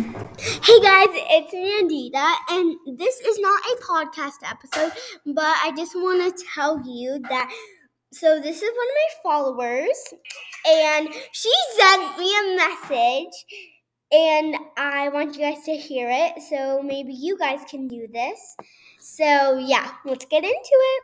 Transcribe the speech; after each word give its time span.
Hey 0.00 0.80
guys, 0.82 1.08
it's 1.12 1.54
Nandita, 1.54 2.34
and 2.50 2.98
this 2.98 3.20
is 3.20 3.38
not 3.38 3.62
a 3.62 3.76
podcast 3.82 4.42
episode, 4.42 4.92
but 5.24 5.44
I 5.44 5.72
just 5.76 5.94
want 5.94 6.36
to 6.36 6.44
tell 6.54 6.82
you 6.84 7.20
that. 7.30 7.52
So, 8.12 8.40
this 8.40 8.56
is 8.56 8.62
one 8.62 8.70
of 8.70 8.96
my 8.96 9.22
followers, 9.22 10.14
and 10.66 11.08
she 11.32 11.52
sent 11.78 12.18
me 12.18 12.32
a 12.32 12.56
message, 12.56 13.34
and 14.12 14.56
I 14.76 15.08
want 15.10 15.36
you 15.36 15.42
guys 15.42 15.64
to 15.64 15.76
hear 15.76 16.08
it. 16.10 16.42
So, 16.48 16.82
maybe 16.82 17.12
you 17.12 17.38
guys 17.38 17.60
can 17.68 17.86
do 17.86 18.08
this. 18.12 18.56
So, 19.00 19.58
yeah, 19.58 19.92
let's 20.04 20.24
get 20.26 20.44
into 20.44 20.54
it. 20.72 21.03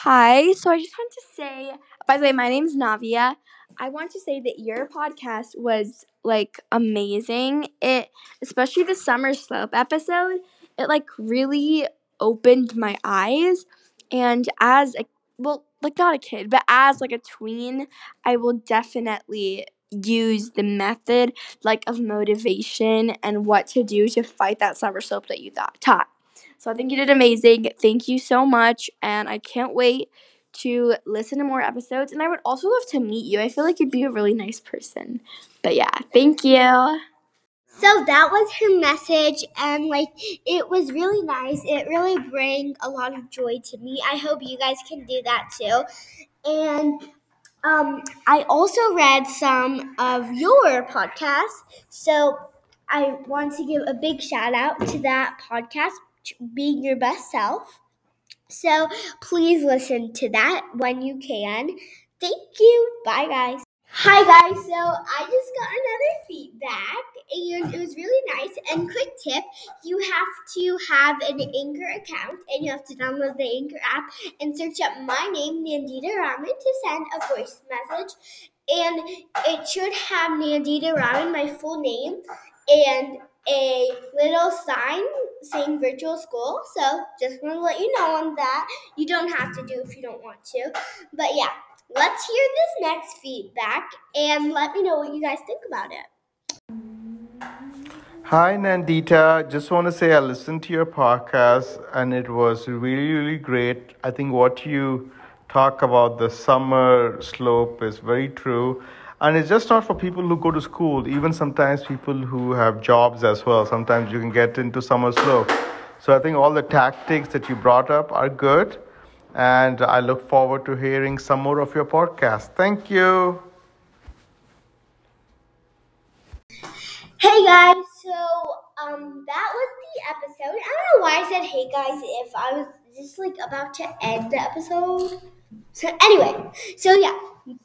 Hi. 0.00 0.52
So 0.52 0.70
I 0.70 0.78
just 0.78 0.94
want 0.98 1.12
to 1.12 1.22
say, 1.34 1.72
by 2.06 2.16
the 2.16 2.24
way, 2.24 2.32
my 2.32 2.48
name's 2.48 2.76
Navia. 2.76 3.36
I 3.78 3.88
want 3.88 4.10
to 4.12 4.20
say 4.20 4.40
that 4.40 4.58
your 4.58 4.86
podcast 4.88 5.56
was 5.56 6.04
like 6.24 6.60
amazing. 6.70 7.68
It, 7.80 8.08
especially 8.42 8.84
the 8.84 8.94
summer 8.94 9.34
slope 9.34 9.70
episode, 9.72 10.40
it 10.78 10.88
like 10.88 11.06
really 11.18 11.86
opened 12.20 12.74
my 12.76 12.96
eyes. 13.04 13.64
And 14.10 14.48
as 14.60 14.94
a, 14.96 15.04
well, 15.38 15.64
like 15.82 15.98
not 15.98 16.14
a 16.14 16.18
kid, 16.18 16.50
but 16.50 16.64
as 16.68 17.00
like 17.00 17.12
a 17.12 17.18
tween, 17.18 17.86
I 18.24 18.36
will 18.36 18.54
definitely 18.54 19.66
use 19.90 20.50
the 20.52 20.62
method 20.62 21.34
like 21.64 21.84
of 21.86 22.00
motivation 22.00 23.10
and 23.22 23.44
what 23.44 23.66
to 23.66 23.82
do 23.82 24.08
to 24.08 24.22
fight 24.22 24.58
that 24.58 24.78
summer 24.78 25.02
slope 25.02 25.26
that 25.26 25.40
you 25.40 25.50
thought 25.50 25.78
taught. 25.80 26.08
So 26.62 26.70
I 26.70 26.74
think 26.74 26.92
you 26.92 26.96
did 26.96 27.10
amazing. 27.10 27.72
Thank 27.82 28.06
you 28.06 28.20
so 28.20 28.46
much. 28.46 28.88
And 29.02 29.28
I 29.28 29.38
can't 29.38 29.74
wait 29.74 30.10
to 30.52 30.94
listen 31.04 31.38
to 31.38 31.44
more 31.44 31.60
episodes. 31.60 32.12
And 32.12 32.22
I 32.22 32.28
would 32.28 32.38
also 32.44 32.68
love 32.68 32.86
to 32.90 33.00
meet 33.00 33.24
you. 33.24 33.40
I 33.40 33.48
feel 33.48 33.64
like 33.64 33.80
you'd 33.80 33.90
be 33.90 34.04
a 34.04 34.12
really 34.12 34.32
nice 34.32 34.60
person. 34.60 35.20
But 35.64 35.74
yeah, 35.74 35.90
thank 36.12 36.44
you. 36.44 37.00
So 37.66 38.04
that 38.04 38.28
was 38.30 38.52
her 38.60 38.78
message, 38.78 39.44
and 39.56 39.86
like 39.86 40.06
it 40.46 40.68
was 40.68 40.92
really 40.92 41.22
nice. 41.22 41.60
It 41.64 41.88
really 41.88 42.16
bring 42.30 42.76
a 42.80 42.88
lot 42.88 43.18
of 43.18 43.28
joy 43.28 43.58
to 43.70 43.78
me. 43.78 44.00
I 44.08 44.18
hope 44.18 44.38
you 44.40 44.56
guys 44.56 44.76
can 44.86 45.04
do 45.04 45.20
that 45.24 45.48
too. 45.58 45.82
And 46.44 47.02
um, 47.64 48.04
I 48.28 48.44
also 48.48 48.94
read 48.94 49.26
some 49.26 49.96
of 49.98 50.30
your 50.32 50.84
podcasts, 50.84 51.62
so 51.88 52.38
I 52.88 53.16
want 53.26 53.56
to 53.56 53.64
give 53.64 53.82
a 53.88 53.94
big 53.94 54.20
shout 54.20 54.54
out 54.54 54.86
to 54.88 54.98
that 54.98 55.40
podcast, 55.50 55.96
Being 56.54 56.84
Your 56.84 56.96
Best 56.96 57.30
Self. 57.30 57.80
So 58.48 58.88
please 59.20 59.64
listen 59.64 60.12
to 60.14 60.28
that 60.30 60.62
when 60.74 61.02
you 61.02 61.18
can. 61.18 61.70
Thank 62.20 62.60
you. 62.60 63.02
Bye, 63.04 63.26
guys. 63.28 63.64
Hi, 63.94 64.24
guys. 64.24 64.64
So 64.64 64.72
I 64.72 65.20
just 65.20 65.52
got 65.58 65.68
another 65.68 66.12
feedback, 66.26 67.04
and 67.30 67.74
it 67.74 67.80
was 67.80 67.94
really 67.94 68.22
nice. 68.34 68.56
And 68.72 68.90
quick 68.90 69.10
tip 69.22 69.44
you 69.84 69.98
have 69.98 70.28
to 70.54 70.78
have 70.88 71.16
an 71.28 71.40
Anchor 71.40 71.90
account, 71.90 72.40
and 72.48 72.64
you 72.64 72.70
have 72.70 72.84
to 72.86 72.94
download 72.94 73.36
the 73.36 73.56
Anchor 73.58 73.80
app 73.84 74.10
and 74.40 74.56
search 74.56 74.80
up 74.82 74.92
my 75.02 75.30
name, 75.32 75.64
Nandita 75.64 76.16
Raman, 76.16 76.46
to 76.46 76.74
send 76.84 77.06
a 77.14 77.36
voice 77.36 77.60
message. 77.70 78.14
And 78.68 79.00
it 79.46 79.68
should 79.68 79.92
have 79.92 80.32
Nandita 80.32 80.94
Raman, 80.94 81.30
my 81.30 81.48
full 81.48 81.80
name, 81.80 82.22
and 82.68 83.18
a 83.46 83.88
little 84.14 84.52
sign 84.52 85.04
saying 85.42 85.80
virtual 85.80 86.16
school. 86.16 86.60
So 86.74 87.02
just 87.20 87.42
want 87.42 87.54
to 87.56 87.60
let 87.60 87.78
you 87.78 87.92
know 87.98 88.16
on 88.16 88.34
that. 88.36 88.68
You 88.96 89.06
don't 89.06 89.28
have 89.28 89.54
to 89.56 89.62
do 89.66 89.82
if 89.84 89.96
you 89.96 90.02
don't 90.02 90.22
want 90.22 90.44
to. 90.44 90.70
But 91.12 91.30
yeah, 91.34 91.50
let's 91.94 92.26
hear 92.26 92.44
this 92.54 92.90
next 92.90 93.18
feedback 93.18 93.90
and 94.14 94.52
let 94.52 94.72
me 94.72 94.82
know 94.82 94.98
what 94.98 95.14
you 95.14 95.20
guys 95.20 95.38
think 95.46 95.60
about 95.66 95.90
it. 95.92 96.06
Hi, 98.24 98.56
Nandita. 98.56 99.50
Just 99.50 99.70
want 99.70 99.86
to 99.86 99.92
say 99.92 100.14
I 100.14 100.20
listened 100.20 100.62
to 100.62 100.72
your 100.72 100.86
podcast 100.86 101.84
and 101.92 102.14
it 102.14 102.30
was 102.30 102.66
really, 102.66 103.12
really 103.12 103.36
great. 103.36 103.94
I 104.02 104.10
think 104.10 104.32
what 104.32 104.64
you 104.64 105.10
talk 105.50 105.82
about 105.82 106.18
the 106.18 106.30
summer 106.30 107.20
slope 107.20 107.82
is 107.82 107.98
very 107.98 108.30
true. 108.30 108.82
And 109.22 109.36
it's 109.36 109.48
just 109.48 109.70
not 109.70 109.84
for 109.86 109.94
people 109.94 110.26
who 110.26 110.36
go 110.36 110.50
to 110.50 110.60
school, 110.60 111.06
even 111.06 111.32
sometimes 111.32 111.84
people 111.84 112.12
who 112.12 112.54
have 112.54 112.80
jobs 112.80 113.22
as 113.22 113.46
well. 113.46 113.64
Sometimes 113.64 114.10
you 114.10 114.18
can 114.18 114.30
get 114.30 114.58
into 114.58 114.82
summer 114.82 115.12
slope. 115.12 115.48
So 116.00 116.12
I 116.12 116.18
think 116.18 116.36
all 116.36 116.52
the 116.52 116.62
tactics 116.62 117.28
that 117.28 117.48
you 117.48 117.54
brought 117.54 117.88
up 117.88 118.10
are 118.10 118.28
good. 118.28 118.78
And 119.36 119.80
I 119.80 120.00
look 120.00 120.28
forward 120.28 120.64
to 120.64 120.74
hearing 120.74 121.20
some 121.20 121.38
more 121.38 121.60
of 121.60 121.72
your 121.72 121.84
podcast. 121.84 122.56
Thank 122.56 122.90
you. 122.90 123.40
Hey 127.20 127.44
guys, 127.44 127.84
so 128.02 128.18
um 128.82 129.24
that 129.28 129.48
was 129.54 129.68
the 129.84 130.00
episode. 130.10 130.56
I 130.66 130.72
don't 130.74 130.88
know 130.90 131.00
why 131.06 131.22
I 131.22 131.30
said 131.30 131.44
hey 131.44 131.70
guys 131.70 132.00
if 132.02 132.32
I 132.34 132.52
was 132.54 132.66
just 132.96 133.20
like 133.20 133.36
about 133.46 133.72
to 133.74 133.84
end 134.04 134.32
the 134.32 134.40
episode. 134.40 135.20
So 135.72 135.88
anyway, 136.02 136.50
so 136.76 136.92
yeah, 136.94 137.16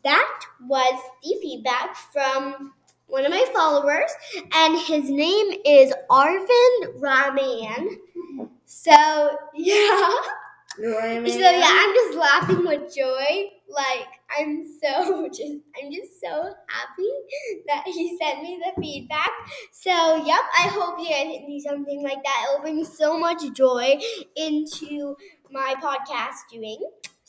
that 0.03 0.39
was 0.67 1.01
the 1.23 1.37
feedback 1.41 1.95
from 1.95 2.73
one 3.07 3.25
of 3.25 3.31
my 3.31 3.45
followers, 3.53 4.11
and 4.53 4.77
his 4.79 5.09
name 5.09 5.53
is 5.65 5.93
Arvind 6.09 7.01
Raman. 7.01 7.99
So 8.65 8.91
yeah. 9.55 10.11
Raman. 10.79 11.29
So 11.29 11.39
yeah, 11.39 11.69
I'm 11.69 11.93
just 11.95 12.17
laughing 12.17 12.65
with 12.65 12.95
joy. 12.95 13.49
Like 13.69 14.07
I'm 14.37 14.65
so 14.81 15.27
just 15.33 15.53
I'm 15.81 15.91
just 15.91 16.19
so 16.21 16.53
happy 16.67 17.11
that 17.67 17.83
he 17.85 18.17
sent 18.17 18.41
me 18.41 18.59
the 18.63 18.81
feedback. 18.81 19.31
So 19.71 19.91
yep, 20.25 20.41
I 20.57 20.67
hope 20.67 20.99
you 20.99 21.09
guys 21.09 21.45
do 21.47 21.59
something 21.59 22.03
like 22.03 22.23
that. 22.23 22.45
It'll 22.49 22.61
bring 22.61 22.83
so 22.83 23.17
much 23.17 23.41
joy 23.53 23.97
into 24.35 25.15
my 25.51 25.75
podcast 25.81 26.49
doing. 26.51 26.79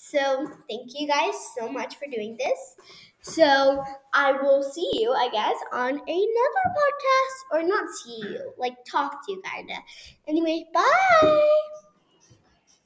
So 0.01 0.47
thank 0.71 0.93
you 0.95 1.09
guys 1.09 1.35
so 1.59 1.69
much 1.69 1.97
for 1.97 2.07
doing 2.07 2.37
this. 2.39 2.77
So 3.21 3.83
I 4.15 4.31
will 4.33 4.63
see 4.63 4.89
you, 4.95 5.13
I 5.13 5.29
guess, 5.29 5.57
on 5.73 5.91
another 5.91 6.67
podcast, 6.79 7.37
or 7.53 7.63
not 7.65 7.85
see 7.91 8.21
you, 8.23 8.53
like 8.57 8.77
talk 8.85 9.27
to 9.27 9.33
you, 9.33 9.43
kinda. 9.45 9.75
Anyway, 10.29 10.67
bye. 10.73 11.88